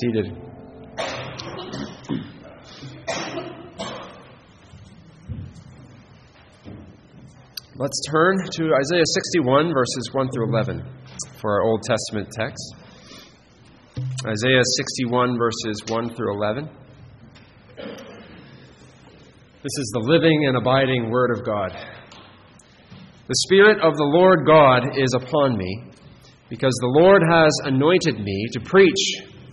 [0.00, 0.26] Seated.
[7.76, 10.84] Let's turn to Isaiah 61, verses 1 through 11,
[11.40, 12.74] for our Old Testament text.
[14.26, 16.68] Isaiah 61, verses 1 through 11.
[17.76, 17.86] This
[19.64, 21.70] is the living and abiding Word of God.
[23.28, 25.84] The Spirit of the Lord God is upon me,
[26.48, 29.30] because the Lord has anointed me to preach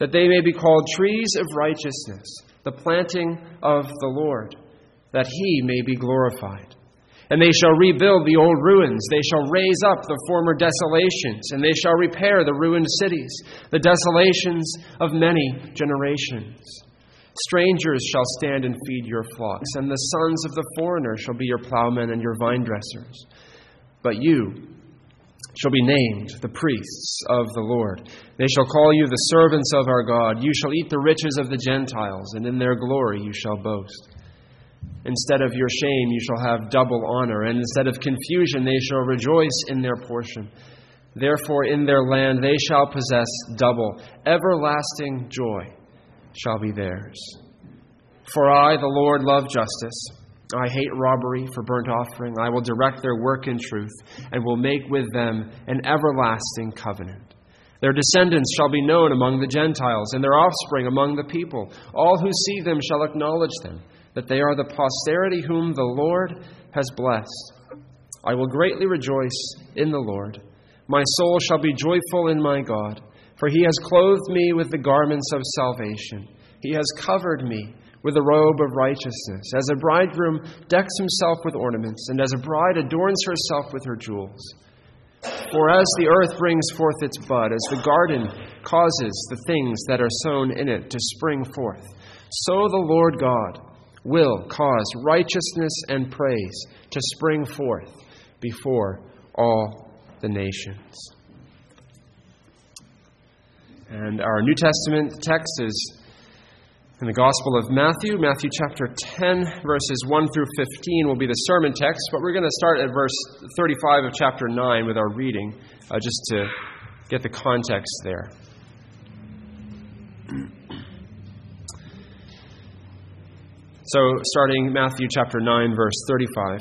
[0.00, 2.26] that they may be called trees of righteousness,
[2.64, 4.56] the planting of the Lord,
[5.12, 6.74] that he may be glorified.
[7.30, 9.06] And they shall rebuild the old ruins.
[9.08, 13.30] They shall raise up the former desolations, and they shall repair the ruined cities,
[13.70, 16.58] the desolations of many generations.
[17.46, 21.46] Strangers shall stand and feed your flocks, and the sons of the foreigner shall be
[21.46, 23.26] your plowmen and your vine dressers.
[24.02, 24.66] But you,
[25.60, 28.08] shall be named the priests of the Lord.
[28.38, 30.42] They shall call you the servants of our God.
[30.42, 34.08] You shall eat the riches of the Gentiles, and in their glory you shall boast.
[35.04, 39.00] Instead of your shame, you shall have double honor, and instead of confusion, they shall
[39.00, 40.50] rejoice in their portion.
[41.14, 44.00] Therefore, in their land they shall possess double.
[44.24, 45.76] Everlasting joy
[46.32, 47.20] shall be theirs.
[48.32, 50.19] For I, the Lord, love justice.
[50.56, 52.34] I hate robbery for burnt offering.
[52.40, 53.92] I will direct their work in truth
[54.32, 57.34] and will make with them an everlasting covenant.
[57.80, 61.72] Their descendants shall be known among the Gentiles, and their offspring among the people.
[61.94, 63.80] All who see them shall acknowledge them,
[64.14, 67.52] that they are the posterity whom the Lord has blessed.
[68.22, 70.42] I will greatly rejoice in the Lord.
[70.88, 73.00] My soul shall be joyful in my God,
[73.38, 76.28] for he has clothed me with the garments of salvation.
[76.60, 81.54] He has covered me with a robe of righteousness, as a bridegroom decks himself with
[81.54, 84.40] ornaments, and as a bride adorns herself with her jewels.
[85.52, 88.28] For as the earth brings forth its bud, as the garden
[88.62, 91.84] causes the things that are sown in it to spring forth,
[92.30, 93.60] so the Lord God
[94.04, 97.92] will cause righteousness and praise to spring forth
[98.40, 99.00] before
[99.34, 99.90] all
[100.22, 101.10] the nations.
[103.90, 105.99] And our New Testament text is
[107.00, 111.32] in the Gospel of Matthew, Matthew chapter 10, verses 1 through 15 will be the
[111.48, 113.16] sermon text, but we're going to start at verse
[113.56, 115.58] 35 of chapter 9 with our reading,
[115.90, 116.44] uh, just to
[117.08, 118.28] get the context there.
[123.84, 124.00] So,
[124.36, 126.60] starting Matthew chapter 9, verse 35.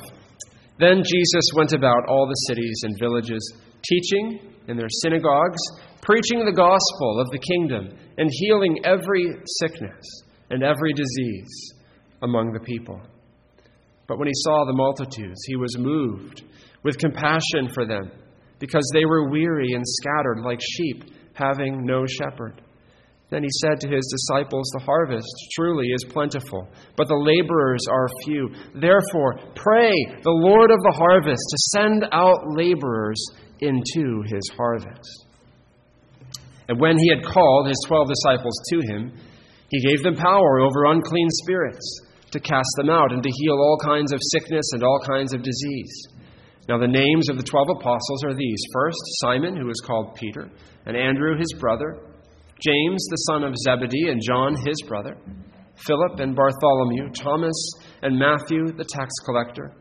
[0.79, 3.43] Then Jesus went about all the cities and villages,
[3.83, 4.39] teaching
[4.69, 5.59] in their synagogues,
[6.01, 11.73] preaching the gospel of the kingdom, and healing every sickness and every disease
[12.21, 12.99] among the people.
[14.07, 16.43] But when he saw the multitudes, he was moved
[16.83, 18.11] with compassion for them,
[18.59, 22.61] because they were weary and scattered like sheep, having no shepherd.
[23.29, 26.67] Then he said to his disciples, The harvest truly is plentiful,
[26.97, 28.49] but the laborers are few.
[28.73, 29.93] Therefore, pray
[30.23, 33.23] the Lord of the harvest to send out laborers
[33.59, 35.25] into his harvest.
[36.67, 39.13] And when he had called his twelve disciples to him,
[39.69, 43.77] he gave them power over unclean spirits to cast them out and to heal all
[43.83, 46.07] kinds of sickness and all kinds of disease.
[46.67, 50.49] Now, the names of the twelve apostles are these First, Simon, who is called Peter,
[50.85, 51.97] and Andrew, his brother,
[52.61, 55.17] James, the son of Zebedee, and John, his brother,
[55.87, 57.55] Philip and Bartholomew, Thomas
[58.03, 59.73] and Matthew, the tax collector,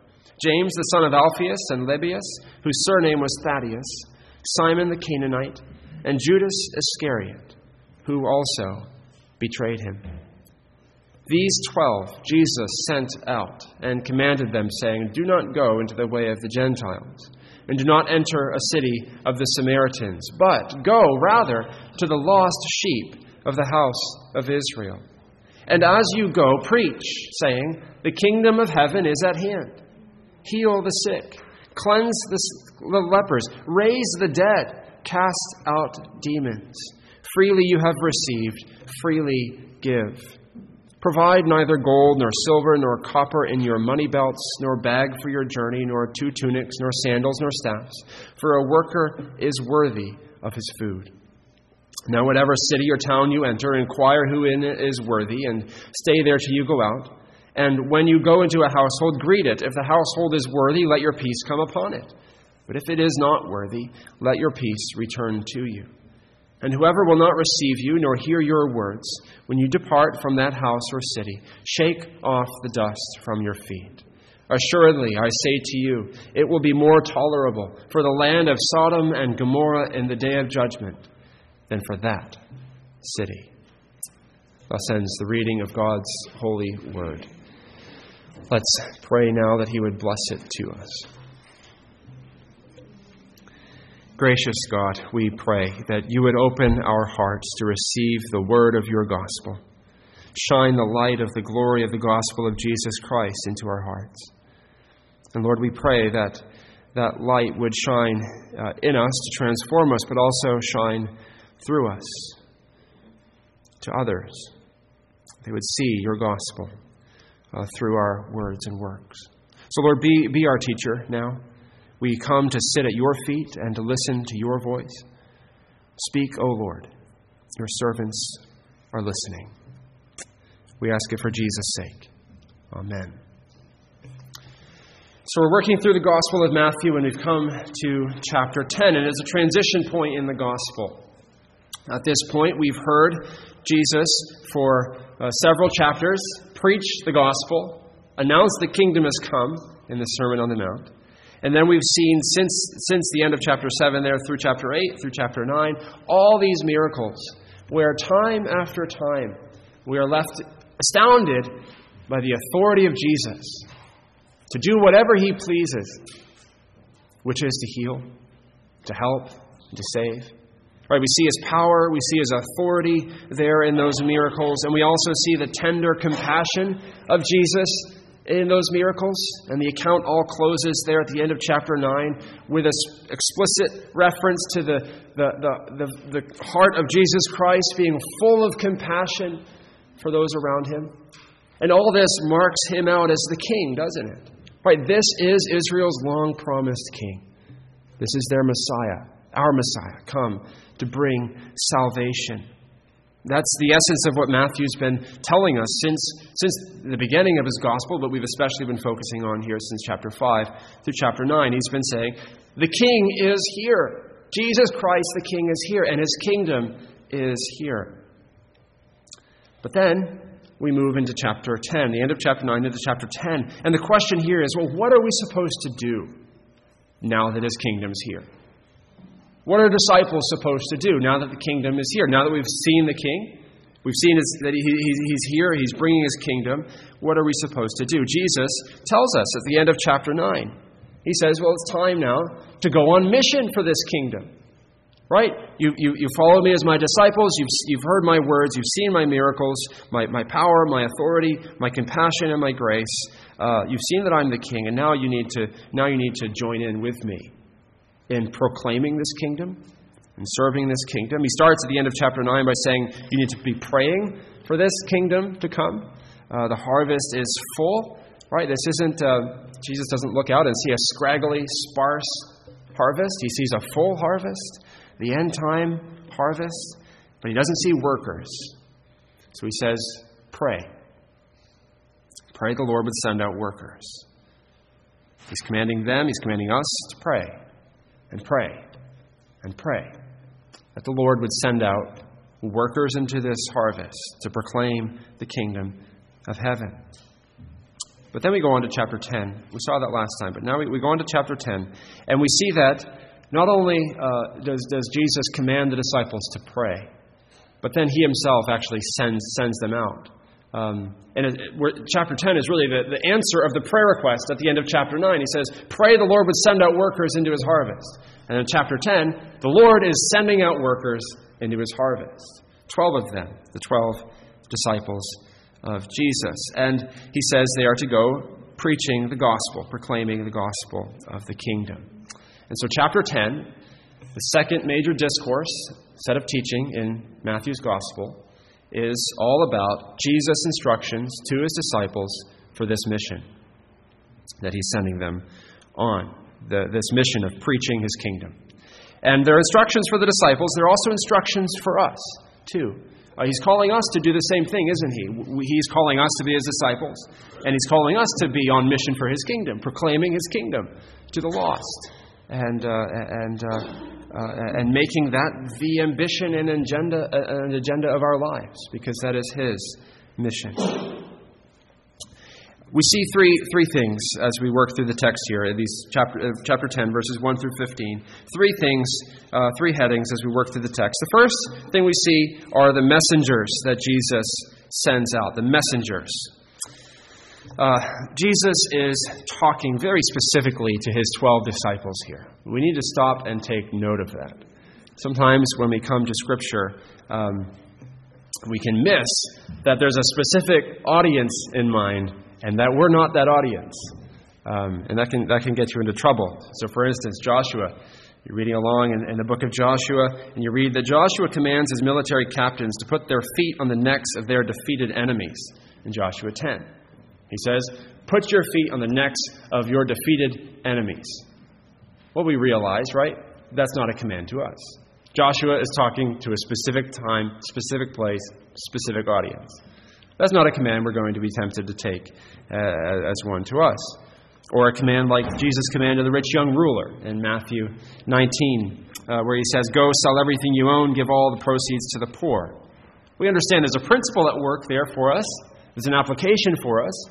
[0.43, 2.23] James, the son of Alphaeus and Lebbaeus,
[2.63, 4.05] whose surname was Thaddeus,
[4.45, 5.61] Simon the Canaanite,
[6.05, 7.57] and Judas Iscariot,
[8.05, 8.87] who also
[9.39, 10.03] betrayed him.
[11.29, 16.31] These twelve Jesus sent out and commanded them, saying, Do not go into the way
[16.31, 17.31] of the Gentiles,
[17.69, 21.65] and do not enter a city of the Samaritans, but go rather
[21.99, 25.03] to the lost sheep of the house of Israel.
[25.67, 27.03] And as you go, preach,
[27.43, 29.83] saying, The kingdom of heaven is at hand.
[30.45, 31.39] Heal the sick,
[31.75, 32.39] cleanse the
[32.81, 36.75] lepers, raise the dead, cast out demons.
[37.35, 38.65] Freely you have received,
[39.03, 40.21] freely give.
[41.01, 45.45] Provide neither gold, nor silver, nor copper in your money belts, nor bag for your
[45.45, 48.03] journey, nor two tunics, nor sandals, nor staffs,
[48.41, 50.11] for a worker is worthy
[50.43, 51.13] of his food.
[52.09, 56.23] Now, whatever city or town you enter, inquire who in it is worthy, and stay
[56.25, 57.19] there till you go out.
[57.55, 59.63] And when you go into a household, greet it.
[59.63, 62.13] If the household is worthy, let your peace come upon it.
[62.67, 65.87] But if it is not worthy, let your peace return to you.
[66.61, 69.09] And whoever will not receive you nor hear your words,
[69.47, 74.03] when you depart from that house or city, shake off the dust from your feet.
[74.51, 79.13] Assuredly, I say to you, it will be more tolerable for the land of Sodom
[79.13, 80.97] and Gomorrah in the day of judgment
[81.69, 82.37] than for that
[83.03, 83.53] city.
[84.69, 87.27] Thus ends the reading of God's holy word.
[88.51, 91.18] Let's pray now that He would bless it to us.
[94.19, 98.85] Gracious God, we pray that you would open our hearts to receive the word of
[98.89, 99.57] your gospel.
[100.37, 104.19] Shine the light of the glory of the gospel of Jesus Christ into our hearts.
[105.35, 106.43] And Lord, we pray that
[106.97, 108.21] that light would shine
[108.59, 111.17] uh, in us to transform us, but also shine
[111.65, 112.35] through us
[113.83, 114.33] to others.
[115.45, 116.69] They would see your gospel
[117.55, 119.17] uh, through our words and works.
[119.71, 121.39] So, Lord, be, be our teacher now.
[122.01, 125.05] We come to sit at your feet and to listen to your voice.
[126.07, 126.89] Speak, O Lord.
[127.59, 128.37] Your servants
[128.93, 129.51] are listening.
[130.81, 132.11] We ask it for Jesus' sake.
[132.73, 133.19] Amen.
[134.05, 139.07] So we're working through the Gospel of Matthew, and we've come to chapter 10, and
[139.07, 141.05] it's a transition point in the Gospel.
[141.93, 143.27] At this point, we've heard
[143.65, 144.07] Jesus
[144.53, 146.21] for uh, several chapters
[146.55, 149.55] preach the Gospel, announce the kingdom has come
[149.89, 150.91] in the Sermon on the Mount.
[151.43, 155.01] And then we've seen since, since the end of chapter 7 there through chapter 8,
[155.01, 155.75] through chapter 9,
[156.09, 157.17] all these miracles
[157.71, 159.37] where time after time
[159.87, 160.43] we are left
[160.81, 161.47] astounded
[162.09, 163.65] by the authority of Jesus
[164.51, 166.01] to do whatever he pleases,
[167.23, 168.03] which is to heal,
[168.87, 170.33] to help, to save.
[170.91, 174.81] Right, we see his power, we see his authority there in those miracles, and we
[174.81, 176.81] also see the tender compassion
[177.11, 177.69] of Jesus
[178.29, 179.17] in those miracles.
[179.49, 182.73] And the account all closes there at the end of chapter 9 with an
[183.11, 184.79] explicit reference to the,
[185.17, 189.45] the, the, the, the heart of Jesus Christ being full of compassion
[190.01, 190.93] for those around him.
[191.61, 194.31] And all this marks him out as the king, doesn't it?
[194.65, 197.27] Right, this is Israel's long promised king.
[197.99, 200.47] This is their Messiah, our Messiah, come
[200.79, 202.47] to bring salvation.
[203.29, 206.01] That's the essence of what Matthew's been telling us since,
[206.35, 206.55] since
[206.85, 210.47] the beginning of his gospel, but we've especially been focusing on here since chapter 5
[210.85, 211.53] through chapter 9.
[211.53, 212.17] He's been saying,
[212.57, 214.13] The king is here.
[214.33, 216.77] Jesus Christ, the king, is here, and his kingdom
[217.11, 218.05] is here.
[219.63, 220.21] But then
[220.59, 223.53] we move into chapter 10, the end of chapter 9 into chapter 10.
[223.65, 226.09] And the question here is well, what are we supposed to do
[227.01, 228.25] now that his kingdom's here?
[229.49, 232.05] What are disciples supposed to do now that the kingdom is here?
[232.05, 233.41] Now that we've seen the king,
[233.81, 236.69] we've seen his, that he, he's here, he's bringing his kingdom.
[237.01, 238.05] What are we supposed to do?
[238.05, 238.53] Jesus
[238.85, 240.53] tells us at the end of chapter 9.
[241.01, 242.21] He says, Well, it's time now
[242.61, 244.37] to go on mission for this kingdom.
[245.09, 245.33] Right?
[245.57, 247.33] You, you, you follow me as my disciples.
[247.41, 248.53] You've, you've heard my words.
[248.55, 249.57] You've seen my miracles,
[249.91, 252.85] my, my power, my authority, my compassion, and my grace.
[253.41, 256.13] Uh, you've seen that I'm the king, and now you, need to, now you need
[256.17, 257.33] to join in with me
[258.11, 259.63] in proclaiming this kingdom
[260.17, 261.23] and serving this kingdom.
[261.23, 264.21] He starts at the end of chapter 9 by saying you need to be praying
[264.47, 265.91] for this kingdom to come.
[266.31, 268.01] Uh, the harvest is full,
[268.31, 268.49] right?
[268.49, 272.11] This isn't, uh, Jesus doesn't look out and see a scraggly, sparse
[272.77, 273.17] harvest.
[273.21, 274.65] He sees a full harvest,
[274.99, 276.77] the end time harvest,
[277.21, 278.29] but he doesn't see workers.
[279.33, 279.79] So he says,
[280.33, 280.59] pray.
[282.35, 283.85] Pray the Lord would send out workers.
[285.29, 287.48] He's commanding them, he's commanding us to pray
[288.11, 288.65] and pray
[289.43, 289.91] and pray
[290.75, 292.01] that the Lord would send out
[292.43, 295.81] workers into this harvest to proclaim the kingdom
[296.29, 296.73] of heaven.
[298.13, 299.45] But then we go on to chapter 10.
[299.53, 301.73] We saw that last time, but now we, we go on to chapter 10,
[302.09, 302.85] and we see that
[303.33, 306.89] not only uh, does, does Jesus command the disciples to pray,
[307.61, 310.09] but then he himself actually sends, sends them out.
[310.55, 311.35] Um, and it,
[311.93, 314.67] chapter 10 is really the, the answer of the prayer request at the end of
[314.67, 315.21] chapter 9.
[315.21, 318.01] He says, Pray the Lord would send out workers into his harvest.
[318.29, 321.05] And in chapter 10, the Lord is sending out workers
[321.41, 322.43] into his harvest.
[322.69, 324.13] Twelve of them, the twelve
[324.51, 325.05] disciples
[325.65, 326.37] of Jesus.
[326.57, 331.35] And he says they are to go preaching the gospel, proclaiming the gospel of the
[331.35, 332.05] kingdom.
[332.49, 333.55] And so, chapter 10,
[334.15, 335.49] the second major discourse,
[336.07, 338.25] set of teaching in Matthew's gospel,
[338.73, 342.11] is all about Jesus' instructions to his disciples
[342.55, 343.23] for this mission
[344.43, 345.23] that he's sending them
[345.77, 346.15] on
[346.49, 348.35] the, this mission of preaching his kingdom.
[349.03, 351.99] And there are instructions for the disciples, there are also instructions for us,
[352.53, 352.75] too.
[353.17, 355.05] Uh, he's calling us to do the same thing, isn't he?
[355.43, 356.97] He's calling us to be his disciples,
[357.45, 360.69] and he's calling us to be on mission for his kingdom, proclaiming his kingdom
[361.13, 361.91] to the lost,
[362.29, 362.87] and, uh,
[363.25, 368.59] and, uh, and making that the ambition and agenda, uh, and agenda of our lives,
[368.73, 369.77] because that is his
[370.17, 370.55] mission.
[372.71, 376.21] We see three, three things as we work through the text here, in these chapter,
[376.21, 378.05] uh, chapter 10, verses 1 through 15.
[378.37, 378.87] Three things,
[379.33, 380.93] uh, three headings as we work through the text.
[381.01, 384.27] The first thing we see are the messengers that Jesus
[384.85, 386.13] sends out, the messengers.
[387.59, 387.77] Uh,
[388.15, 389.11] Jesus is
[389.41, 392.29] talking very specifically to his 12 disciples here.
[392.47, 394.45] We need to stop and take note of that.
[394.97, 397.51] Sometimes when we come to Scripture, um,
[398.49, 399.09] we can miss
[399.65, 402.13] that there's a specific audience in mind
[402.45, 403.75] and that we're not that audience.
[404.47, 406.39] Um, and that can, that can get you into trouble.
[406.63, 407.75] So, for instance, Joshua,
[408.25, 411.73] you're reading along in, in, the book of Joshua, and you read that Joshua commands
[411.73, 415.37] his military captains to put their feet on the necks of their defeated enemies
[415.85, 416.65] in Joshua 10.
[417.31, 417.63] He says,
[418.07, 419.21] Put your feet on the necks
[419.53, 421.07] of your defeated enemies.
[422.15, 423.17] Well, we realize, right?
[423.53, 424.57] That's not a command to us.
[425.15, 428.21] Joshua is talking to a specific time, specific place,
[428.57, 429.51] specific audience.
[430.19, 432.11] That's not a command we're going to be tempted to take
[432.51, 433.79] uh, as one to us.
[434.53, 437.69] Or a command like Jesus command to the rich young ruler in Matthew
[438.07, 441.99] 19, uh, where he says, Go sell everything you own, give all the proceeds to
[442.01, 442.59] the poor.
[443.19, 445.27] We understand there's a principle at work there for us,
[445.79, 447.05] there's an application for us,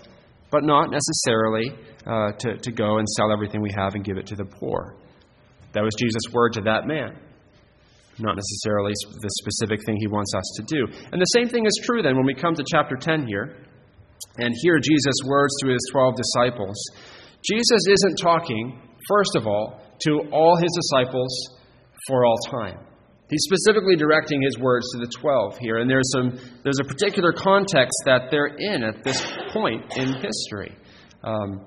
[0.52, 1.72] but not necessarily
[2.06, 4.98] uh, to, to go and sell everything we have and give it to the poor.
[5.72, 7.16] That was Jesus' word to that man
[8.20, 10.92] not necessarily the specific thing he wants us to do.
[11.12, 13.58] And the same thing is true then when we come to chapter 10 here
[14.38, 16.76] and hear Jesus' words to his 12 disciples.
[17.46, 21.30] Jesus isn't talking, first of all, to all his disciples
[22.08, 22.80] for all time.
[23.30, 27.34] He's specifically directing his words to the 12 here, and there's, some, there's a particular
[27.34, 29.20] context that they're in at this
[29.52, 30.78] point in history.
[31.24, 31.60] Um,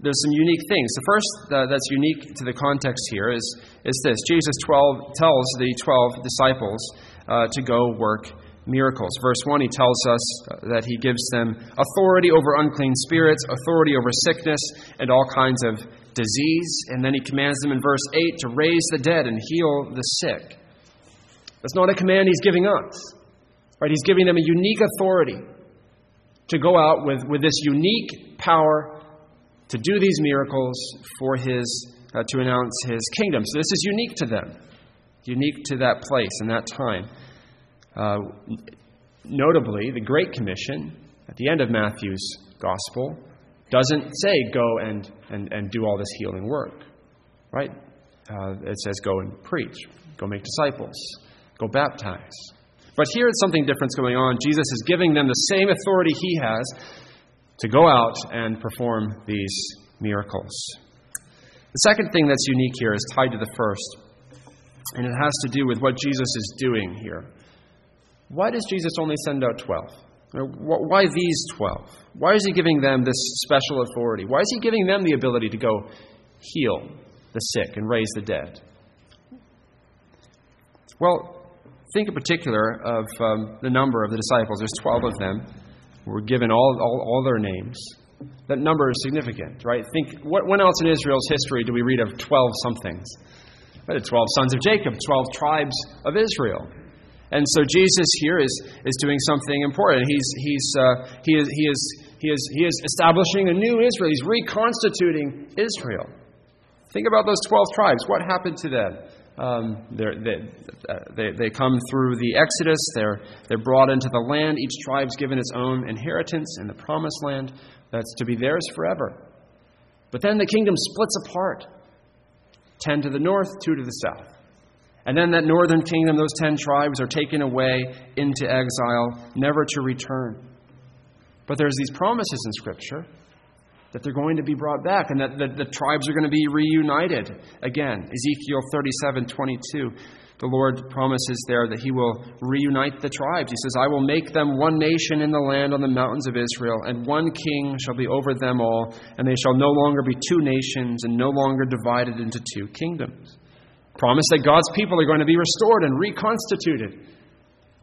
[0.00, 0.88] there's some unique things.
[0.94, 3.44] The first uh, that's unique to the context here is,
[3.84, 6.80] is this Jesus 12 tells the 12 disciples
[7.28, 8.30] uh, to go work
[8.64, 9.10] miracles.
[9.20, 13.96] Verse 1, he tells us uh, that he gives them authority over unclean spirits, authority
[13.96, 14.60] over sickness,
[15.00, 16.72] and all kinds of disease.
[16.88, 20.02] And then he commands them in verse 8 to raise the dead and heal the
[20.22, 20.58] sick.
[21.62, 23.14] That's not a command he's giving us.
[23.80, 23.90] Right?
[23.90, 25.38] He's giving them a unique authority
[26.48, 29.00] to go out with, with this unique power
[29.68, 30.76] to do these miracles
[31.18, 33.44] for his, uh, to announce his kingdom.
[33.44, 34.56] So this is unique to them,
[35.24, 37.08] unique to that place and that time.
[37.94, 38.18] Uh,
[39.24, 40.96] notably, the Great Commission
[41.28, 43.18] at the end of Matthew's gospel
[43.70, 46.84] doesn't say go and, and, and do all this healing work,
[47.52, 47.70] right?
[48.30, 49.76] Uh, it says go and preach,
[50.16, 50.96] go make disciples,
[51.58, 52.38] go baptize.
[52.96, 54.38] But here it's something different going on.
[54.44, 56.64] Jesus is giving them the same authority he has
[57.60, 59.54] to go out and perform these
[60.00, 60.50] miracles.
[61.72, 63.96] The second thing that's unique here is tied to the first,
[64.94, 67.24] and it has to do with what Jesus is doing here.
[68.28, 69.84] Why does Jesus only send out 12?
[70.32, 71.88] Why these 12?
[72.14, 74.24] Why is he giving them this special authority?
[74.24, 75.88] Why is he giving them the ability to go
[76.40, 76.88] heal
[77.32, 78.60] the sick and raise the dead?
[81.00, 81.37] Well,
[81.94, 84.58] think in particular of um, the number of the disciples.
[84.58, 85.46] There's 12 of them
[86.04, 87.78] were given all, all, all their names.
[88.48, 89.84] That number is significant, right?
[89.92, 93.06] Think, what, when else in Israel's history do we read of 12 somethings?
[93.86, 96.68] The 12 sons of Jacob, 12 tribes of Israel.
[97.30, 98.52] And so Jesus here is,
[98.84, 100.04] is doing something important.
[100.08, 104.10] He's, he's, uh, he, is, he, is, he, is, he is establishing a new Israel.
[104.10, 106.08] He's reconstituting Israel.
[106.92, 108.04] Think about those 12 tribes.
[108.08, 108.98] What happened to them?
[109.38, 114.58] Um, they, uh, they, they come through the Exodus, they're, they're brought into the land.
[114.58, 117.52] Each tribe's given its own inheritance in the promised land
[117.92, 119.28] that's to be theirs forever.
[120.10, 121.66] But then the kingdom splits apart
[122.80, 124.34] 10 to the north, 2 to the south.
[125.06, 129.80] And then that northern kingdom, those 10 tribes, are taken away into exile, never to
[129.80, 130.48] return.
[131.46, 133.06] But there's these promises in Scripture
[133.92, 136.30] that they're going to be brought back and that the, the tribes are going to
[136.30, 137.30] be reunited
[137.62, 138.04] again.
[138.04, 139.90] Ezekiel 37 22.
[140.38, 143.50] The Lord promises there that He will reunite the tribes.
[143.50, 146.38] He says, I will make them one nation in the land on the mountains of
[146.38, 150.14] Israel, and one king shall be over them all, and they shall no longer be
[150.14, 153.36] two nations and no longer divided into two kingdoms.
[153.98, 157.02] Promise that God's people are going to be restored and reconstituted.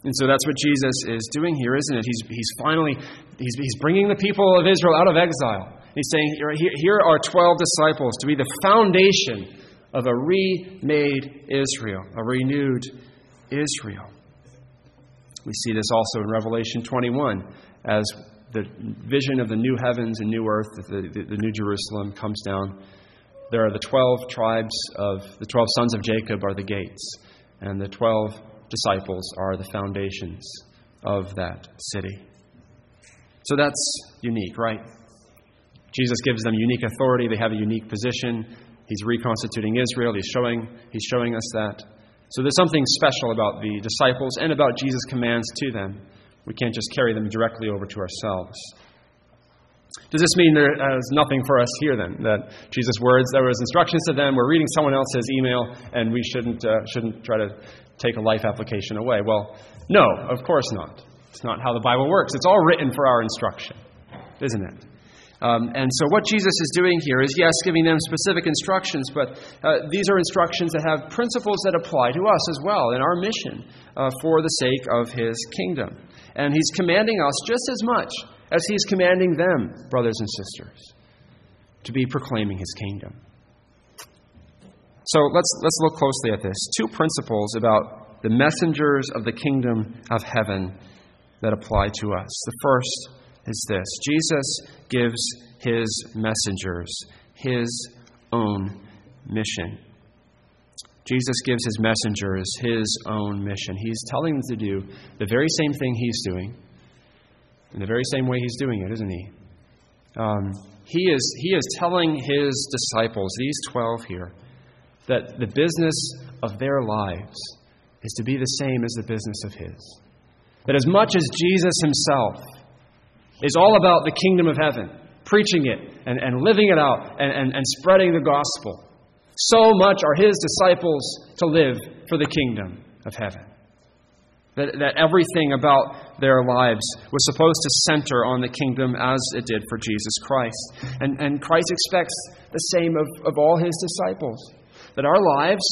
[0.06, 2.06] And so that's what Jesus is doing here, isn't it?
[2.08, 2.96] He's, he's finally
[3.38, 5.76] he's, he's bringing the people of Israel out of exile.
[5.96, 6.36] He's saying,
[6.76, 9.58] here, are 12 disciples to be the foundation
[9.94, 12.84] of a remade Israel, a renewed
[13.50, 14.10] Israel.
[15.46, 17.48] We see this also in Revelation 21
[17.86, 18.04] as
[18.52, 18.64] the
[19.08, 22.84] vision of the new heavens and new earth, the, the, the new Jerusalem comes down.
[23.52, 27.12] There are the 12 tribes of the 12 sons of Jacob are the gates,
[27.62, 30.44] and the 12 disciples are the foundations
[31.04, 32.20] of that city.
[33.46, 34.82] So that's unique, right?
[35.96, 37.28] Jesus gives them unique authority.
[37.28, 38.46] They have a unique position.
[38.88, 40.14] He's reconstituting Israel.
[40.14, 41.84] He's showing, he's showing us that.
[42.30, 46.02] So there's something special about the disciples and about Jesus' commands to them.
[46.46, 48.58] We can't just carry them directly over to ourselves.
[50.12, 52.22] Does this mean there is nothing for us here then?
[52.22, 56.22] That Jesus' words, there was instructions to them, we're reading someone else's email, and we
[56.22, 57.50] shouldn't, uh, shouldn't try to
[57.98, 59.22] take a life application away?
[59.26, 59.58] Well,
[59.90, 61.02] no, of course not.
[61.30, 62.34] It's not how the Bible works.
[62.36, 63.78] It's all written for our instruction,
[64.42, 64.86] isn't it?
[65.42, 69.38] Um, and so, what Jesus is doing here is, yes, giving them specific instructions, but
[69.64, 73.16] uh, these are instructions that have principles that apply to us as well in our
[73.18, 75.98] mission uh, for the sake of His kingdom.
[76.36, 78.12] And He's commanding us just as much
[78.52, 80.94] as He's commanding them, brothers and sisters,
[81.84, 83.20] to be proclaiming His kingdom.
[85.08, 86.56] So, let's, let's look closely at this.
[86.78, 90.80] Two principles about the messengers of the kingdom of heaven
[91.42, 92.42] that apply to us.
[92.46, 93.10] The first
[93.48, 94.60] is this Jesus
[94.90, 95.22] gives
[95.60, 96.92] his messengers
[97.34, 97.90] his
[98.32, 98.82] own
[99.28, 99.78] mission.
[101.06, 103.76] Jesus gives his messengers his own mission.
[103.78, 104.82] He's telling them to do
[105.20, 106.56] the very same thing he's doing,
[107.74, 109.30] in the very same way he's doing it, isn't he?
[110.18, 110.52] Um,
[110.86, 114.34] he, is, he is telling his disciples, these 12 here,
[115.08, 115.96] that the business
[116.42, 117.38] of their lives
[118.02, 120.02] is to be the same as the business of his.
[120.66, 122.42] That as much as Jesus himself
[123.42, 124.90] is all about the kingdom of heaven,
[125.26, 128.84] preaching it and, and living it out and, and, and spreading the gospel.
[129.38, 131.04] So much are his disciples
[131.38, 131.76] to live
[132.08, 133.46] for the kingdom of heaven.
[134.56, 139.46] That, that everything about their lives was supposed to center on the kingdom as it
[139.46, 140.96] did for Jesus Christ.
[141.02, 142.16] And, and Christ expects
[142.54, 144.40] the same of, of all his disciples
[144.96, 145.66] that our lives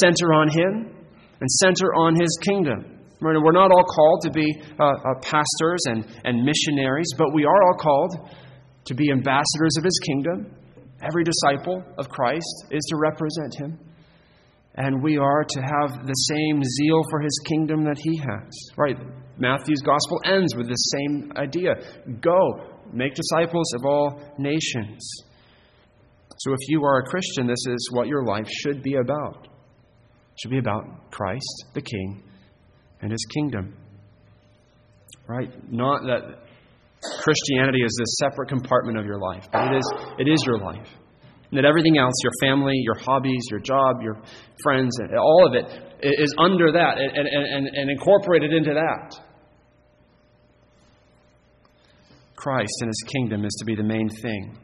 [0.00, 0.96] center on him
[1.40, 2.91] and center on his kingdom.
[3.22, 7.62] We're not all called to be uh, uh, pastors and, and missionaries, but we are
[7.62, 8.30] all called
[8.86, 10.56] to be ambassadors of his kingdom.
[11.02, 13.78] Every disciple of Christ is to represent him.
[14.74, 18.50] And we are to have the same zeal for his kingdom that he has.
[18.76, 18.96] Right?
[19.38, 21.74] Matthew's gospel ends with the same idea
[22.20, 22.38] go,
[22.92, 24.98] make disciples of all nations.
[26.38, 29.44] So if you are a Christian, this is what your life should be about.
[29.44, 32.22] It should be about Christ, the King,
[33.02, 33.76] and his kingdom.
[35.28, 35.50] Right?
[35.70, 36.42] Not that
[37.20, 40.88] Christianity is this separate compartment of your life, but it is, it is your life.
[41.50, 44.16] And that everything else, your family, your hobbies, your job, your
[44.62, 45.66] friends, all of it
[46.02, 49.20] is under that and, and, and, and incorporated into that.
[52.36, 54.56] Christ and his kingdom is to be the main thing.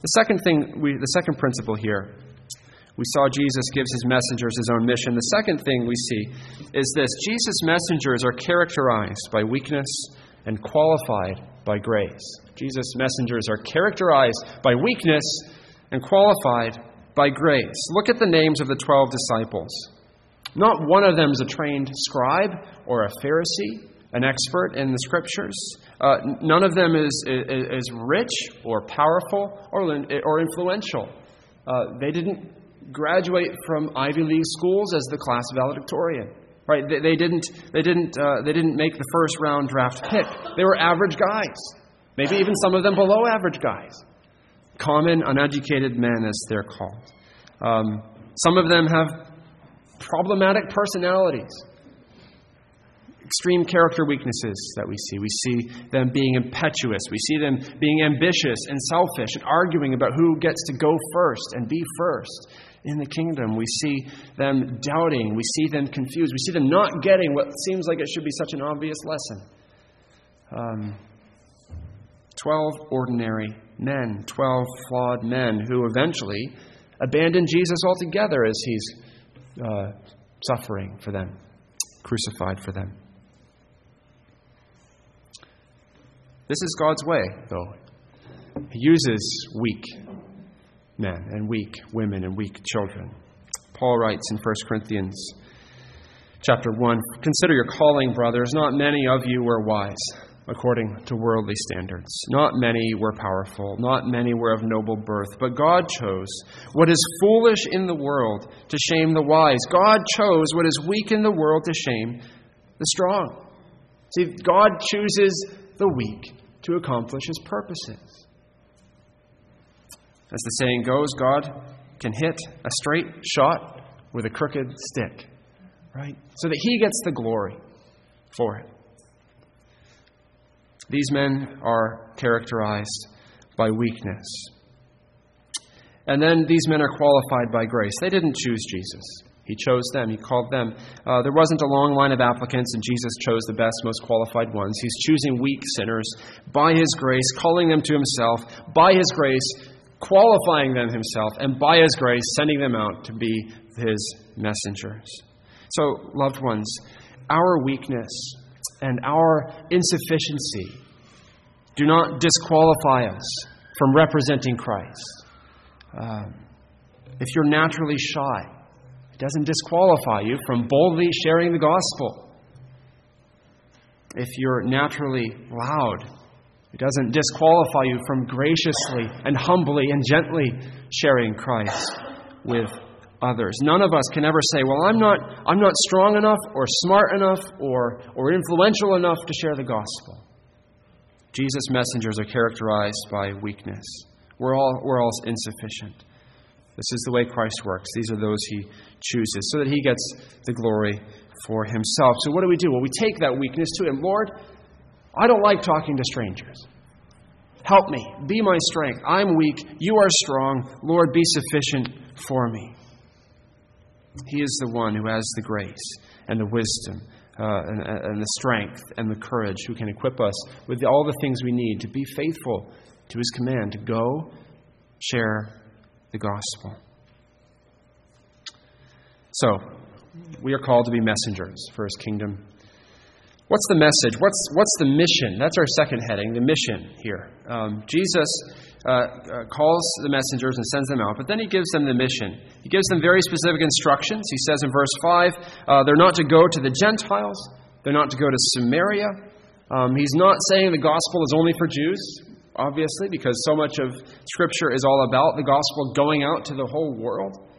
[0.00, 2.14] The second thing, we, the second principle here
[2.96, 5.14] we saw Jesus gives his messengers his own mission.
[5.14, 6.28] The second thing we see
[6.74, 9.88] is this Jesus' messengers are characterized by weakness
[10.44, 12.40] and qualified by grace.
[12.54, 15.24] Jesus' messengers are characterized by weakness
[15.90, 16.78] and qualified
[17.14, 17.80] by grace.
[17.90, 19.70] Look at the names of the 12 disciples.
[20.54, 22.50] Not one of them is a trained scribe
[22.86, 25.56] or a Pharisee, an expert in the scriptures.
[25.98, 28.32] Uh, none of them is, is, is, rich
[28.64, 29.82] or powerful or,
[30.24, 31.08] or influential.
[31.66, 32.50] Uh, they didn't
[32.90, 36.34] graduate from Ivy League schools as the class valedictorian.
[36.66, 36.84] Right?
[36.88, 40.26] They, they didn't, they, didn't, uh, they didn't make the first round draft pick.
[40.56, 41.56] They were average guys.
[42.16, 43.92] Maybe even some of them below average guys.
[44.78, 47.12] Common, uneducated men, as they're called.
[47.60, 48.02] Um,
[48.36, 49.28] some of them have
[49.98, 51.50] problematic personalities
[53.32, 55.18] extreme character weaknesses that we see.
[55.18, 57.00] We see them being impetuous.
[57.10, 61.54] We see them being ambitious and selfish and arguing about who gets to go first
[61.54, 62.52] and be first
[62.84, 63.56] in the kingdom.
[63.56, 65.34] We see them doubting.
[65.34, 66.32] We see them confused.
[66.32, 69.48] We see them not getting what seems like it should be such an obvious lesson.
[70.54, 70.94] Um,
[72.36, 76.54] twelve ordinary men, twelve flawed men who eventually
[77.00, 78.84] abandon Jesus altogether as he's
[79.64, 79.92] uh,
[80.46, 81.38] suffering for them,
[82.02, 82.92] crucified for them.
[86.48, 87.74] This is God's way, though.
[88.70, 89.84] He uses weak
[90.98, 93.14] men and weak women and weak children.
[93.74, 95.32] Paul writes in 1 Corinthians
[96.42, 98.52] chapter 1 Consider your calling, brothers.
[98.52, 99.96] Not many of you were wise.
[100.48, 102.10] according to worldly standards.
[102.30, 106.26] Not many were powerful, not many were of noble birth, but God chose
[106.72, 109.60] what is foolish in the world to shame the wise.
[109.70, 112.20] God chose what is weak in the world to shame
[112.78, 113.46] the strong.
[114.16, 118.26] See, God chooses the weak to accomplish his purposes.
[120.32, 121.62] As the saying goes, God
[122.00, 125.28] can hit a straight shot with a crooked stick,
[125.94, 126.16] right?
[126.36, 127.56] So that he gets the glory
[128.36, 128.68] for it.
[130.88, 133.08] These men are characterized
[133.56, 134.26] by weakness.
[136.06, 137.92] And then these men are qualified by grace.
[138.00, 139.22] They didn't choose Jesus.
[139.44, 140.08] He chose them.
[140.08, 140.74] He called them.
[141.06, 144.54] Uh, there wasn't a long line of applicants, and Jesus chose the best, most qualified
[144.54, 144.78] ones.
[144.80, 146.08] He's choosing weak sinners
[146.52, 148.40] by His grace, calling them to Himself,
[148.74, 149.71] by His grace,
[150.02, 155.08] qualifying them Himself, and by His grace, sending them out to be His messengers.
[155.70, 156.70] So, loved ones,
[157.30, 158.34] our weakness
[158.82, 160.82] and our insufficiency
[161.76, 163.46] do not disqualify us
[163.78, 165.24] from representing Christ.
[165.98, 166.34] Um,
[167.20, 168.40] if you're naturally shy,
[169.12, 172.34] it doesn't disqualify you from boldly sharing the gospel.
[174.16, 176.04] If you're naturally loud,
[176.72, 180.50] it doesn't disqualify you from graciously and humbly and gently
[180.90, 182.00] sharing Christ
[182.44, 182.70] with
[183.20, 183.54] others.
[183.62, 187.14] None of us can ever say, "Well, I'm not I'm not strong enough or smart
[187.14, 190.24] enough or or influential enough to share the gospel."
[191.32, 193.84] Jesus' messengers are characterized by weakness.
[194.38, 196.04] We're all we're all insufficient.
[196.76, 197.88] This is the way Christ works.
[197.94, 198.62] These are those he
[199.00, 200.02] chooses so that he gets
[200.46, 200.98] the glory
[201.46, 202.16] for himself.
[202.24, 202.72] So what do we do?
[202.72, 204.00] Well, we take that weakness to him.
[204.00, 204.30] Lord,
[205.14, 206.66] I don't like talking to strangers.
[207.64, 208.14] Help me.
[208.26, 209.00] Be my strength.
[209.06, 209.66] I'm weak.
[209.78, 210.78] You are strong.
[210.82, 211.88] Lord, be sufficient
[212.26, 212.74] for me.
[214.26, 215.96] He is the one who has the grace
[216.28, 217.02] and the wisdom
[217.38, 220.34] uh, and, and, the strength and the courage who can equip us
[220.66, 222.70] with all the things we need to be faithful
[223.08, 224.30] to his command to go
[224.98, 225.62] share
[226.12, 226.76] the gospel.
[229.32, 229.58] So,
[230.42, 232.44] we are called to be messengers for his kingdom.
[233.52, 234.16] What's the message?
[234.16, 235.36] What's, what's the mission?
[235.36, 237.36] That's our second heading, the mission here.
[237.44, 238.24] Um, Jesus
[238.88, 241.92] uh, uh, calls the messengers and sends them out, but then he gives them the
[241.92, 242.40] mission.
[242.64, 244.24] He gives them very specific instructions.
[244.24, 244.88] He says in verse
[245.68, 247.36] 5 uh, they're not to go to the Gentiles,
[247.84, 249.20] they're not to go to Samaria.
[249.68, 252.00] Um, he's not saying the gospel is only for Jews,
[252.56, 253.92] obviously, because so much of
[254.32, 257.51] Scripture is all about the gospel going out to the whole world.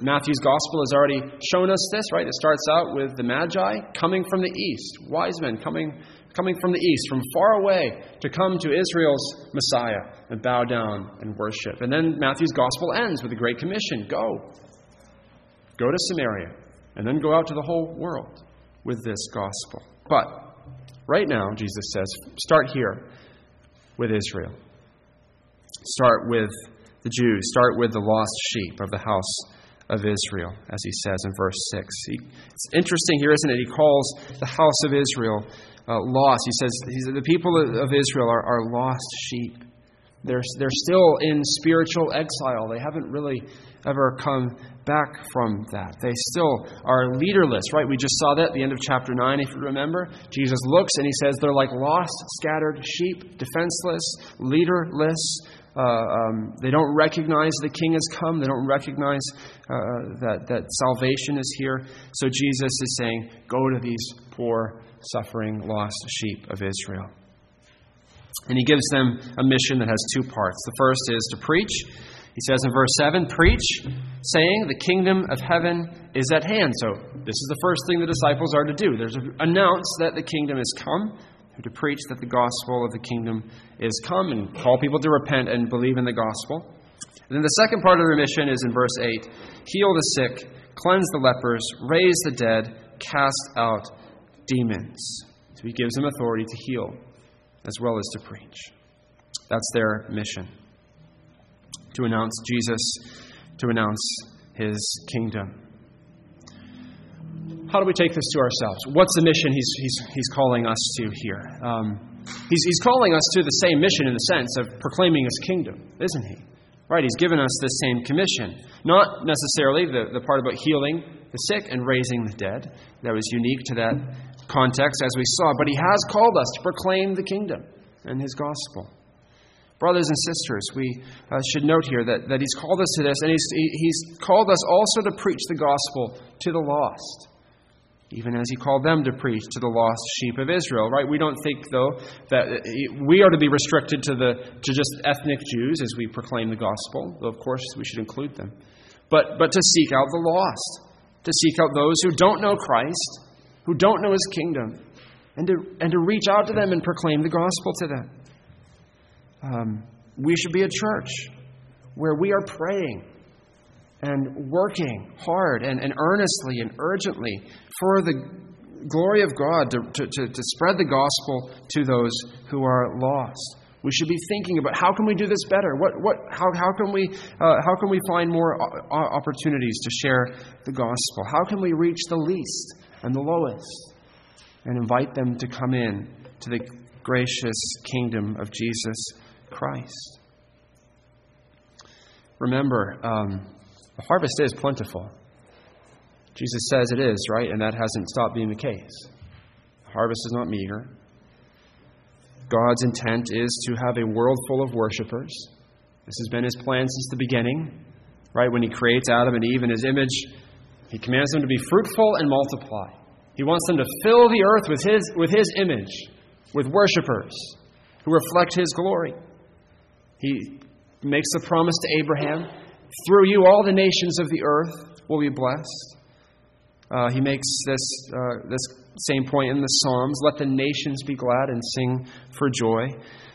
[0.00, 1.20] Matthew's gospel has already
[1.52, 2.26] shown us this, right?
[2.26, 6.02] It starts out with the Magi coming from the east, wise men coming
[6.36, 11.10] coming from the east, from far away, to come to Israel's Messiah and bow down
[11.22, 11.80] and worship.
[11.80, 14.52] And then Matthew's gospel ends with the Great Commission go.
[15.78, 16.54] Go to Samaria,
[16.96, 18.42] and then go out to the whole world
[18.84, 19.82] with this gospel.
[20.08, 20.26] But
[21.06, 22.06] right now, Jesus says,
[22.38, 23.08] start here
[23.96, 24.52] with Israel.
[25.84, 26.50] Start with
[27.02, 27.50] the Jews.
[27.50, 29.55] Start with the lost sheep of the house
[29.88, 31.86] of Israel, as he says in verse 6.
[32.06, 32.18] He,
[32.50, 33.58] it's interesting here, isn't it?
[33.58, 35.44] He calls the house of Israel
[35.88, 36.42] uh, lost.
[36.44, 39.64] He says, he the people of Israel are, are lost sheep.
[40.24, 42.68] They're, they're still in spiritual exile.
[42.68, 43.40] They haven't really
[43.86, 45.96] ever come back from that.
[46.02, 47.86] They still are leaderless, right?
[47.86, 50.08] We just saw that at the end of chapter 9, if you remember.
[50.30, 55.40] Jesus looks and he says they're like lost, scattered sheep, defenseless, leaderless.
[55.76, 58.40] Uh, um, they don't recognize the king has come.
[58.40, 59.20] They don't recognize
[59.68, 61.84] uh, that, that salvation is here.
[62.14, 67.10] So Jesus is saying, Go to these poor suffering, lost sheep of Israel.
[68.48, 70.56] And he gives them a mission that has two parts.
[70.66, 71.84] The first is to preach.
[72.36, 73.64] He says in verse 7 Preach,
[74.22, 76.72] saying, The kingdom of heaven is at hand.
[76.76, 76.88] So,
[77.24, 78.96] this is the first thing the disciples are to do.
[78.96, 81.18] There's announce that the kingdom has come,
[81.62, 85.48] to preach that the gospel of the kingdom is come, and call people to repent
[85.48, 86.74] and believe in the gospel.
[87.28, 89.28] And then the second part of their mission is in verse 8
[89.66, 93.86] Heal the sick, cleanse the lepers, raise the dead, cast out
[94.46, 95.24] demons.
[95.54, 96.94] So he gives them authority to heal
[97.66, 98.56] as well as to preach.
[99.48, 100.48] That's their mission
[101.96, 102.98] to announce Jesus,
[103.58, 104.16] to announce
[104.54, 105.65] his kingdom.
[107.76, 108.80] How do we take this to ourselves?
[108.96, 111.44] What's the mission he's, he's, he's calling us to here?
[111.60, 115.36] Um, he's, he's calling us to the same mission in the sense of proclaiming his
[115.44, 116.40] kingdom, isn't he?
[116.88, 118.64] Right, he's given us the same commission.
[118.88, 122.80] Not necessarily the, the part about healing the sick and raising the dead.
[123.04, 123.92] That was unique to that
[124.48, 125.52] context, as we saw.
[125.60, 127.60] But he has called us to proclaim the kingdom
[128.08, 128.88] and his gospel.
[129.76, 133.20] Brothers and sisters, we uh, should note here that, that he's called us to this,
[133.20, 137.35] and he's, he, he's called us also to preach the gospel to the lost.
[138.16, 141.06] Even as he called them to preach to the lost sheep of Israel, right?
[141.06, 142.00] We don't think, though,
[142.30, 142.48] that
[143.06, 146.56] we are to be restricted to, the, to just ethnic Jews as we proclaim the
[146.56, 148.56] gospel, though, of course, we should include them.
[149.10, 150.80] But, but to seek out the lost,
[151.24, 153.20] to seek out those who don't know Christ,
[153.64, 154.80] who don't know his kingdom,
[155.36, 158.10] and to, and to reach out to them and proclaim the gospel to them.
[159.42, 159.84] Um,
[160.16, 161.10] we should be a church
[161.94, 163.04] where we are praying
[164.02, 167.42] and working hard and, and earnestly and urgently
[167.78, 168.46] for the
[168.88, 172.12] glory of God to, to, to, to spread the gospel to those
[172.50, 173.56] who are lost.
[173.82, 175.76] We should be thinking about how can we do this better?
[175.76, 177.08] What, what, how, how, can we,
[177.40, 178.58] uh, how can we find more
[178.90, 180.26] opportunities to share
[180.64, 181.24] the gospel?
[181.30, 183.94] How can we reach the least and the lowest
[184.64, 186.08] and invite them to come in
[186.40, 186.60] to the
[187.04, 188.96] gracious kingdom of Jesus
[189.50, 190.18] Christ?
[192.40, 193.46] Remember, um,
[193.96, 195.10] the harvest is plentiful.
[196.34, 197.50] Jesus says it is, right?
[197.50, 199.08] And that hasn't stopped being the case.
[199.86, 200.88] The harvest is not meager.
[202.48, 205.32] God's intent is to have a world full of worshipers.
[206.04, 207.84] This has been his plan since the beginning,
[208.34, 208.52] right?
[208.52, 210.24] When he creates Adam and Eve in his image,
[210.90, 212.90] he commands them to be fruitful and multiply.
[213.34, 215.90] He wants them to fill the earth with his, with his image,
[216.54, 217.34] with worshipers
[218.04, 219.14] who reflect his glory.
[220.18, 220.60] He
[221.02, 222.48] makes the promise to Abraham
[223.06, 225.96] through you, all the nations of the earth will be blessed.
[226.90, 228.60] Uh, he makes this, uh, this
[228.98, 232.06] same point in the Psalms let the nations be glad and sing
[232.38, 232.86] for joy.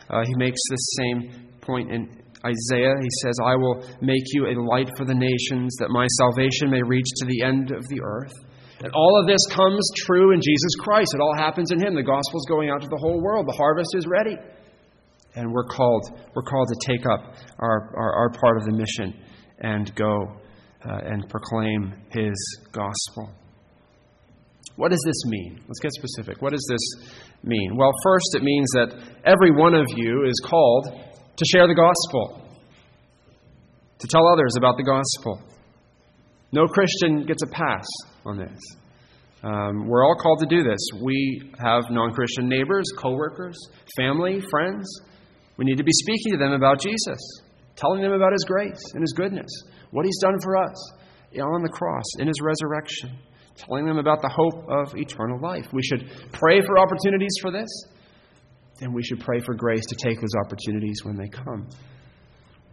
[0.08, 2.08] Uh, he makes this same point in
[2.44, 2.94] Isaiah.
[3.00, 6.82] He says, I will make you a light for the nations, that my salvation may
[6.82, 8.32] reach to the end of the earth.
[8.82, 11.14] And all of this comes true in Jesus Christ.
[11.14, 11.94] It all happens in Him.
[11.94, 13.46] The gospel is going out to the whole world.
[13.46, 14.36] The harvest is ready.
[15.36, 19.14] And we're called, we're called to take up our, our, our part of the mission
[19.62, 20.36] and go
[20.84, 22.34] uh, and proclaim His
[22.72, 23.30] gospel.
[24.76, 25.60] What does this mean?
[25.68, 26.42] Let's get specific.
[26.42, 27.08] What does this
[27.42, 27.76] mean?
[27.76, 28.94] Well, first, it means that
[29.24, 30.86] every one of you is called
[31.36, 32.42] to share the gospel,
[33.98, 35.42] to tell others about the gospel.
[36.52, 37.86] No Christian gets a pass
[38.24, 38.58] on this.
[39.42, 40.78] Um, we're all called to do this.
[41.02, 43.58] We have non Christian neighbors, coworkers,
[43.96, 44.86] family, friends.
[45.56, 47.18] We need to be speaking to them about Jesus,
[47.76, 49.50] telling them about His grace and His goodness,
[49.90, 50.92] what He's done for us
[51.40, 53.18] on the cross, in His resurrection
[53.56, 55.66] telling them about the hope of eternal life.
[55.72, 57.68] We should pray for opportunities for this,
[58.80, 61.68] and we should pray for grace to take those opportunities when they come.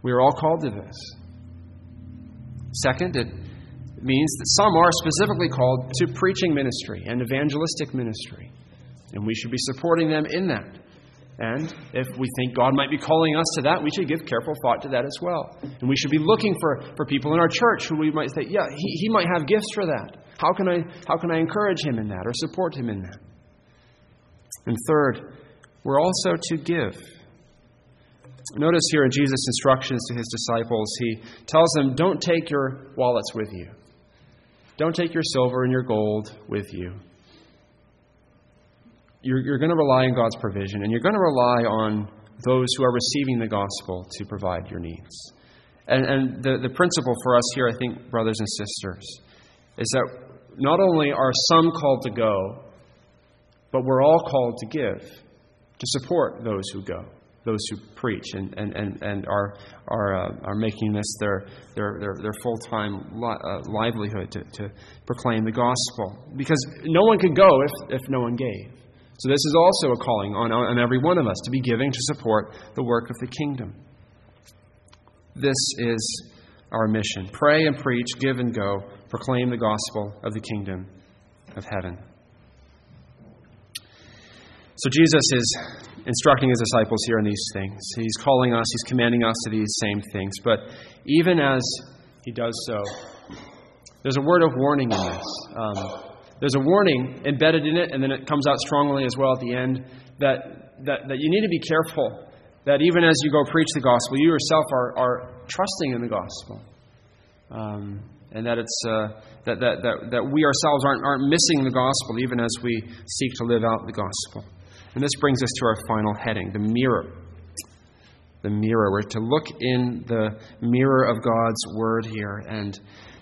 [0.02, 0.96] We are all called to this.
[2.82, 3.26] Second, it
[4.02, 8.50] means that some are specifically called to preaching ministry and evangelistic ministry,
[9.12, 10.78] and we should be supporting them in that.
[11.40, 14.52] And if we think God might be calling us to that, we should give careful
[14.62, 15.56] thought to that as well.
[15.62, 18.42] And we should be looking for, for people in our church who we might say,
[18.46, 20.18] yeah, he, he might have gifts for that.
[20.36, 23.18] How can, I, how can I encourage him in that or support him in that?
[24.66, 25.34] And third,
[25.82, 27.02] we're also to give.
[28.56, 33.32] Notice here in Jesus' instructions to his disciples, he tells them, Don't take your wallets
[33.34, 33.70] with you.
[34.76, 36.94] Don't take your silver and your gold with you.
[39.22, 42.08] You're, you're going to rely on God's provision, and you're going to rely on
[42.46, 45.32] those who are receiving the gospel to provide your needs.
[45.88, 49.20] And, and the, the principle for us here, I think, brothers and sisters,
[49.76, 52.64] is that not only are some called to go,
[53.72, 57.04] but we're all called to give, to support those who go,
[57.44, 59.56] those who preach and, and, and, and are,
[59.88, 64.44] are, uh, are making this their, their, their, their full time li- uh, livelihood to,
[64.52, 64.70] to
[65.06, 66.24] proclaim the gospel.
[66.36, 68.79] Because no one could go if, if no one gave.
[69.20, 71.92] So, this is also a calling on, on every one of us to be giving
[71.92, 73.74] to support the work of the kingdom.
[75.34, 76.32] This is
[76.72, 77.28] our mission.
[77.32, 80.86] Pray and preach, give and go, proclaim the gospel of the kingdom
[81.56, 81.98] of heaven.
[84.76, 85.58] So Jesus is
[86.06, 87.78] instructing his disciples here in these things.
[87.96, 90.32] He's calling us, he's commanding us to these same things.
[90.42, 90.60] But
[91.04, 91.60] even as
[92.24, 92.82] he does so,
[94.02, 95.24] there's a word of warning in this.
[95.54, 96.09] Um,
[96.40, 99.40] there's a warning embedded in it, and then it comes out strongly as well at
[99.40, 99.84] the end
[100.18, 102.26] that, that, that you need to be careful
[102.64, 105.16] that even as you go preach the gospel, you yourself are, are
[105.48, 106.60] trusting in the gospel.
[107.50, 108.00] Um,
[108.32, 112.20] and that, it's, uh, that, that, that, that we ourselves aren't, aren't missing the gospel
[112.20, 114.44] even as we seek to live out the gospel.
[114.94, 117.12] And this brings us to our final heading the mirror.
[118.42, 118.90] The mirror.
[118.92, 122.78] We're to look in the mirror of God's word here and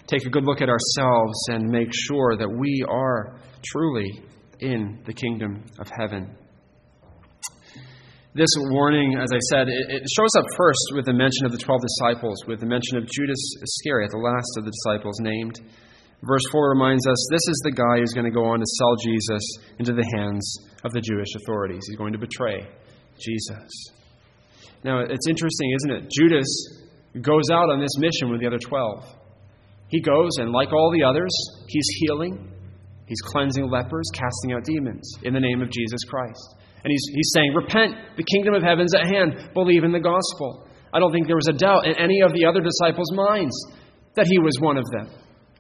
[0.09, 4.23] take a good look at ourselves and make sure that we are truly
[4.61, 6.35] in the kingdom of heaven.
[8.35, 11.81] This warning, as I said, it, shows up first with the mention of the 12
[11.81, 15.61] disciples, with the mention of Judas Iscariot, the last of the disciples named.
[16.23, 18.97] Verse 4 reminds us this is the guy who's going to go on to sell
[18.97, 19.43] Jesus
[19.79, 20.45] into the hands
[20.85, 21.83] of the Jewish authorities.
[21.87, 22.67] He's going to betray
[23.19, 23.71] Jesus.
[24.85, 26.11] Now, it's interesting, isn't it?
[26.11, 26.47] Judas
[27.21, 29.18] goes out on this mission with the other 12.
[29.89, 31.33] He goes, and like all the others,
[31.67, 32.53] he's healing,
[33.07, 36.57] he's cleansing lepers, casting out demons in the name of Jesus Christ.
[36.85, 40.69] And he's, he's saying, Repent, the kingdom of heaven's at hand, believe in the gospel.
[40.93, 43.55] I don't think there was a doubt in any of the other disciples' minds
[44.15, 45.11] that he was one of them,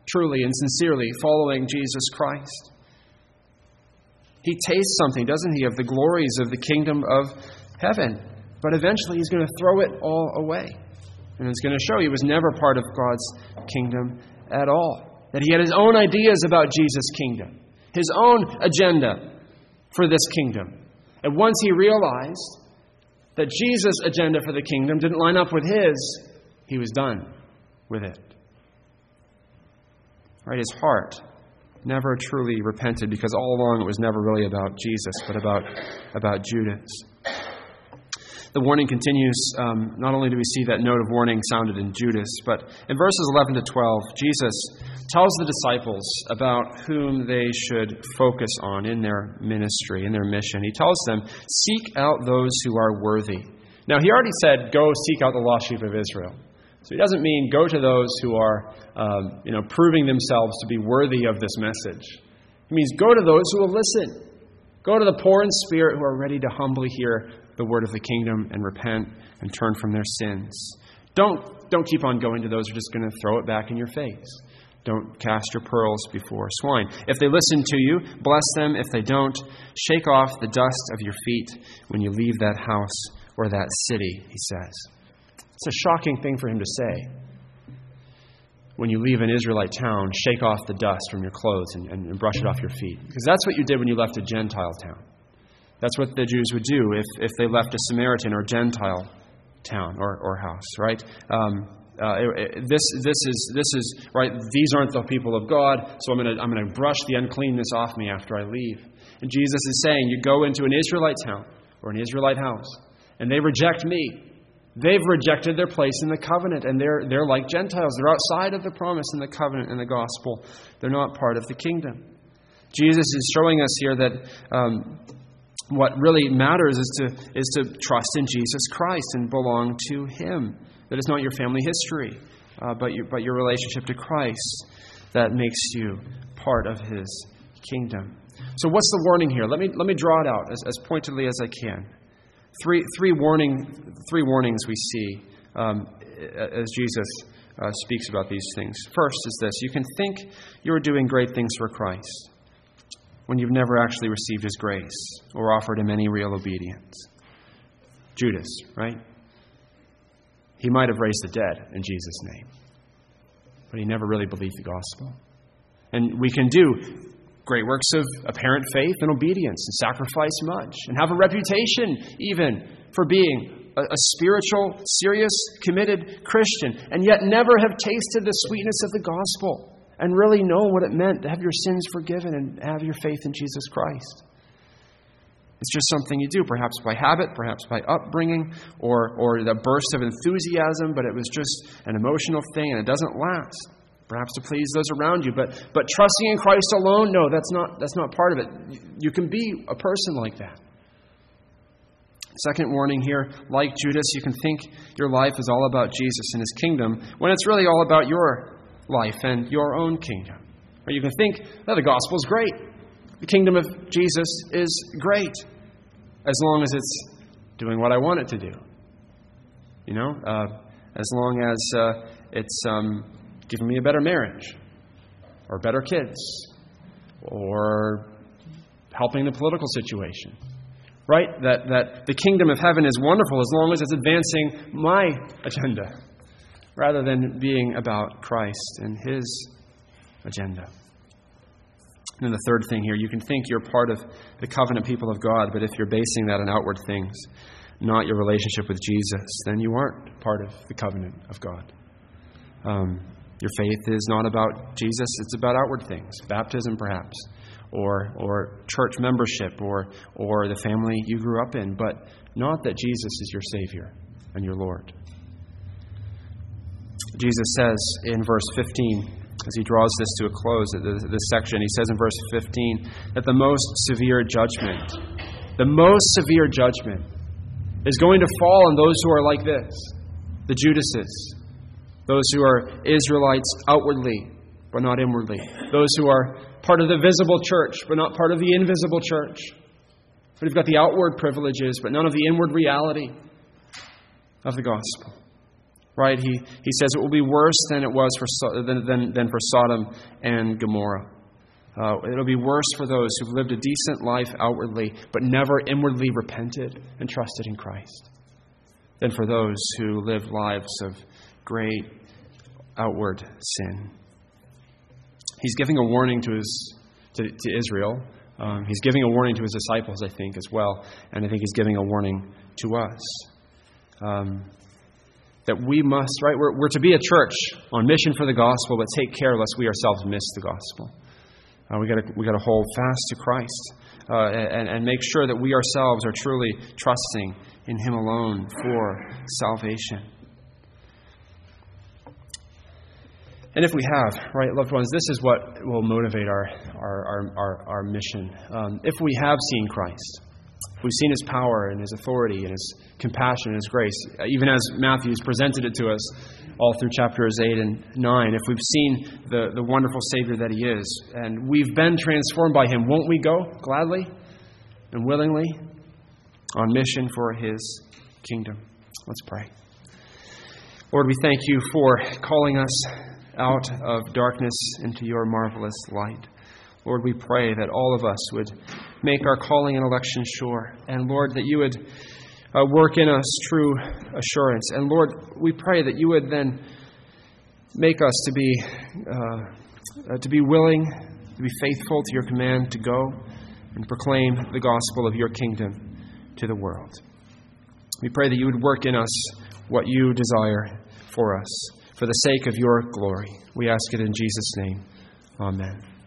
[0.09, 2.73] truly and sincerely following Jesus Christ.
[4.43, 7.27] He tastes something, doesn't he, of the glories of the kingdom of
[7.79, 8.21] heaven.
[8.62, 10.77] But eventually he's going to throw it all away.
[11.38, 14.20] And it's going to show he was never part of God's kingdom
[14.51, 15.29] at all.
[15.33, 17.61] That he had his own ideas about Jesus' kingdom,
[17.94, 19.38] his own agenda
[19.94, 20.87] for this kingdom.
[21.22, 22.59] And once he realized
[23.37, 26.29] that Jesus' agenda for the kingdom didn't line up with his,
[26.66, 27.33] he was done
[27.88, 28.18] with it.
[30.44, 30.59] Right?
[30.59, 31.20] His heart
[31.85, 35.62] never truly repented because all along it was never really about Jesus, but about,
[36.14, 36.87] about Judas.
[38.55, 39.37] The warning continues.
[39.59, 42.97] Um, not only do we see that note of warning sounded in Judas, but in
[42.97, 44.57] verses 11 to 12, Jesus
[45.13, 50.63] tells the disciples about whom they should focus on in their ministry, in their mission.
[50.63, 53.45] He tells them, Seek out those who are worthy.
[53.87, 56.35] Now, he already said, Go seek out the lost sheep of Israel.
[56.83, 60.67] So he doesn't mean go to those who are um, you know, proving themselves to
[60.67, 62.07] be worthy of this message.
[62.69, 64.29] He means go to those who will listen.
[64.83, 67.91] Go to the poor in spirit who are ready to humbly hear the word of
[67.91, 69.09] the kingdom and repent
[69.41, 70.77] and turn from their sins.
[71.14, 73.71] Don't, don't keep on going to those who are just going to throw it back
[73.71, 74.25] in your face.
[74.85, 76.88] Don't cast your pearls before swine.
[77.09, 78.77] If they listen to you, bless them.
[78.77, 79.37] If they don't,
[79.77, 84.25] shake off the dust of your feet when you leave that house or that city,
[84.29, 84.73] he says.
[85.37, 87.28] It's a shocking thing for him to say.
[88.79, 92.07] When you leave an Israelite town, shake off the dust from your clothes and, and,
[92.07, 92.99] and brush it off your feet.
[93.05, 95.03] Because that's what you did when you left a Gentile town.
[95.81, 99.11] That's what the Jews would do if, if they left a Samaritan or Gentile
[99.64, 101.03] town or, or house, right?
[101.29, 101.67] Um,
[102.01, 102.19] uh,
[102.69, 106.37] this, this, is, this is, right, these aren't the people of God, so I'm going
[106.37, 108.79] to I'm going to brush the uncleanness off me after I leave.
[109.21, 111.45] And Jesus is saying, you go into an Israelite town
[111.83, 112.69] or an Israelite house,
[113.19, 114.28] and they reject me.
[114.81, 117.93] They've rejected their place in the covenant, and they're, they're like Gentiles.
[117.97, 120.45] They're outside of the promise in the covenant and the gospel.
[120.81, 122.05] They're not part of the kingdom.
[122.73, 124.12] Jesus is showing us here that
[124.55, 125.01] um,
[125.71, 130.57] what really matters is to, is to trust in Jesus Christ and belong to Him.
[130.91, 132.21] That it's not your family history,
[132.62, 134.67] uh, but, your, but your relationship to Christ
[135.12, 135.99] that makes you
[136.37, 137.27] part of His
[137.69, 138.17] kingdom.
[138.59, 139.45] So, what's the warning here?
[139.45, 141.87] Let me, let me draw it out as, as pointedly as I can.
[142.63, 145.23] Three, three, warning, three warnings we see
[145.55, 145.87] um,
[146.19, 147.07] as Jesus
[147.61, 148.77] uh, speaks about these things.
[148.95, 150.33] First is this you can think
[150.63, 152.31] you are doing great things for Christ
[153.27, 157.09] when you've never actually received his grace or offered him any real obedience.
[158.15, 158.97] Judas, right?
[160.59, 162.47] He might have raised the dead in Jesus' name,
[163.71, 165.13] but he never really believed the gospel.
[165.93, 167.08] And we can do
[167.49, 172.69] great works of apparent faith and obedience and sacrifice much and have a reputation even
[172.93, 175.33] for being a, a, spiritual, serious,
[175.63, 180.69] committed Christian and yet never have tasted the sweetness of the gospel and really know
[180.69, 184.23] what it meant to have your sins forgiven and have your faith in Jesus Christ.
[185.61, 189.91] It's just something you do, perhaps by habit, perhaps by upbringing, or, or the burst
[189.95, 193.78] of enthusiasm, but it was just an emotional thing and it doesn't last.
[194.09, 195.33] Perhaps to please those around you.
[195.33, 198.81] But, but trusting in Christ alone, no, that's not, that's not part of it.
[198.99, 200.61] You can be a person like that.
[202.44, 204.61] Second warning here like Judas, you can think
[204.97, 208.59] your life is all about Jesus and his kingdom when it's really all about your
[208.88, 210.37] life and your own kingdom.
[210.87, 212.55] Or you can think, that the gospel is great.
[213.21, 215.35] The kingdom of Jesus is great
[216.25, 217.09] as long as it's
[217.59, 218.53] doing what I want it to do.
[219.87, 220.47] You know, uh,
[220.94, 221.92] as long as uh,
[222.33, 223.05] it's um,
[223.49, 224.55] giving me a better marriage
[225.49, 226.17] or better kids
[227.23, 228.07] or
[228.93, 230.37] helping the political situation.
[231.07, 231.29] Right?
[231.41, 235.09] That, that the kingdom of heaven is wonderful as long as it's advancing my
[235.43, 236.03] agenda
[236.77, 239.49] rather than being about Christ and His
[240.25, 240.71] agenda.
[242.21, 244.05] And then the third thing here, you can think you're part of
[244.40, 247.15] the covenant people of God, but if you're basing that on outward things,
[247.81, 251.73] not your relationship with Jesus, then you aren't part of the covenant of God.
[252.65, 253.01] Um,
[253.41, 257.17] your faith is not about Jesus, it's about outward things, baptism perhaps,
[257.71, 262.77] or, or church membership, or, or the family you grew up in, but not that
[262.77, 263.95] Jesus is your Savior
[264.35, 264.93] and your Lord.
[267.21, 270.67] Jesus says in verse 15, as he draws this to a close,
[271.11, 274.93] this section, he says in verse 15 that the most severe judgment,
[275.57, 277.03] the most severe judgment,
[277.87, 279.73] is going to fall on those who are like this
[280.49, 281.35] the Judases,
[282.09, 284.33] those who are Israelites outwardly,
[284.73, 285.38] but not inwardly,
[285.71, 289.38] those who are part of the visible church, but not part of the invisible church.
[290.40, 293.09] You've got the outward privileges, but none of the inward reality
[294.44, 295.13] of the gospel.
[295.96, 296.19] Right?
[296.19, 299.38] He, he says it will be worse than it was for, than, than, than for
[299.40, 301.11] Sodom and Gomorrah.
[301.77, 306.09] Uh, it'll be worse for those who've lived a decent life outwardly, but never inwardly
[306.15, 308.11] repented and trusted in Christ,
[309.00, 310.94] than for those who live lives of
[311.44, 311.98] great
[312.79, 313.90] outward sin.
[315.40, 316.74] He's giving a warning to, his,
[317.14, 318.02] to, to Israel.
[318.38, 320.85] Um, he's giving a warning to his disciples, I think, as well.
[321.12, 323.00] And I think he's giving a warning to us.
[324.00, 324.44] Um,
[325.46, 326.37] that we must, right?
[326.37, 327.35] We're, we're to be a church
[327.72, 330.92] on mission for the gospel, but take care lest we ourselves miss the gospel.
[331.70, 333.74] Uh, we got we to hold fast to Christ
[334.10, 337.35] uh, and, and make sure that we ourselves are truly trusting
[337.66, 339.10] in Him alone for
[339.40, 340.17] salvation.
[343.59, 347.33] And if we have, right, loved ones, this is what will motivate our, our, our,
[347.37, 348.31] our, our mission.
[348.52, 350.21] Um, if we have seen Christ,
[350.77, 354.48] if we've seen his power and his authority and his compassion and his grace, even
[354.48, 355.98] as Matthew's presented it to us
[356.61, 358.33] all through chapters 8 and 9.
[358.33, 362.67] If we've seen the, the wonderful Savior that he is, and we've been transformed by
[362.69, 364.06] him, won't we go gladly
[364.92, 365.46] and willingly
[366.54, 367.83] on mission for his
[368.23, 368.56] kingdom?
[369.09, 369.50] Let's pray.
[370.92, 373.08] Lord, we thank you for calling us
[373.39, 376.27] out of darkness into your marvelous light.
[376.85, 378.51] Lord, we pray that all of us would
[379.03, 380.75] make our calling and election sure.
[380.89, 381.77] And Lord, that you would
[382.55, 383.75] uh, work in us true
[384.17, 384.71] assurance.
[384.73, 386.61] And Lord, we pray that you would then
[387.75, 388.63] make us to be,
[389.07, 390.85] uh, uh, to be willing,
[391.37, 393.13] to be faithful to your command to go
[393.75, 395.97] and proclaim the gospel of your kingdom
[396.37, 396.91] to the world.
[398.01, 399.09] We pray that you would work in us
[399.69, 400.81] what you desire
[401.15, 403.31] for us for the sake of your glory.
[403.55, 404.85] We ask it in Jesus' name.
[405.40, 405.98] Amen.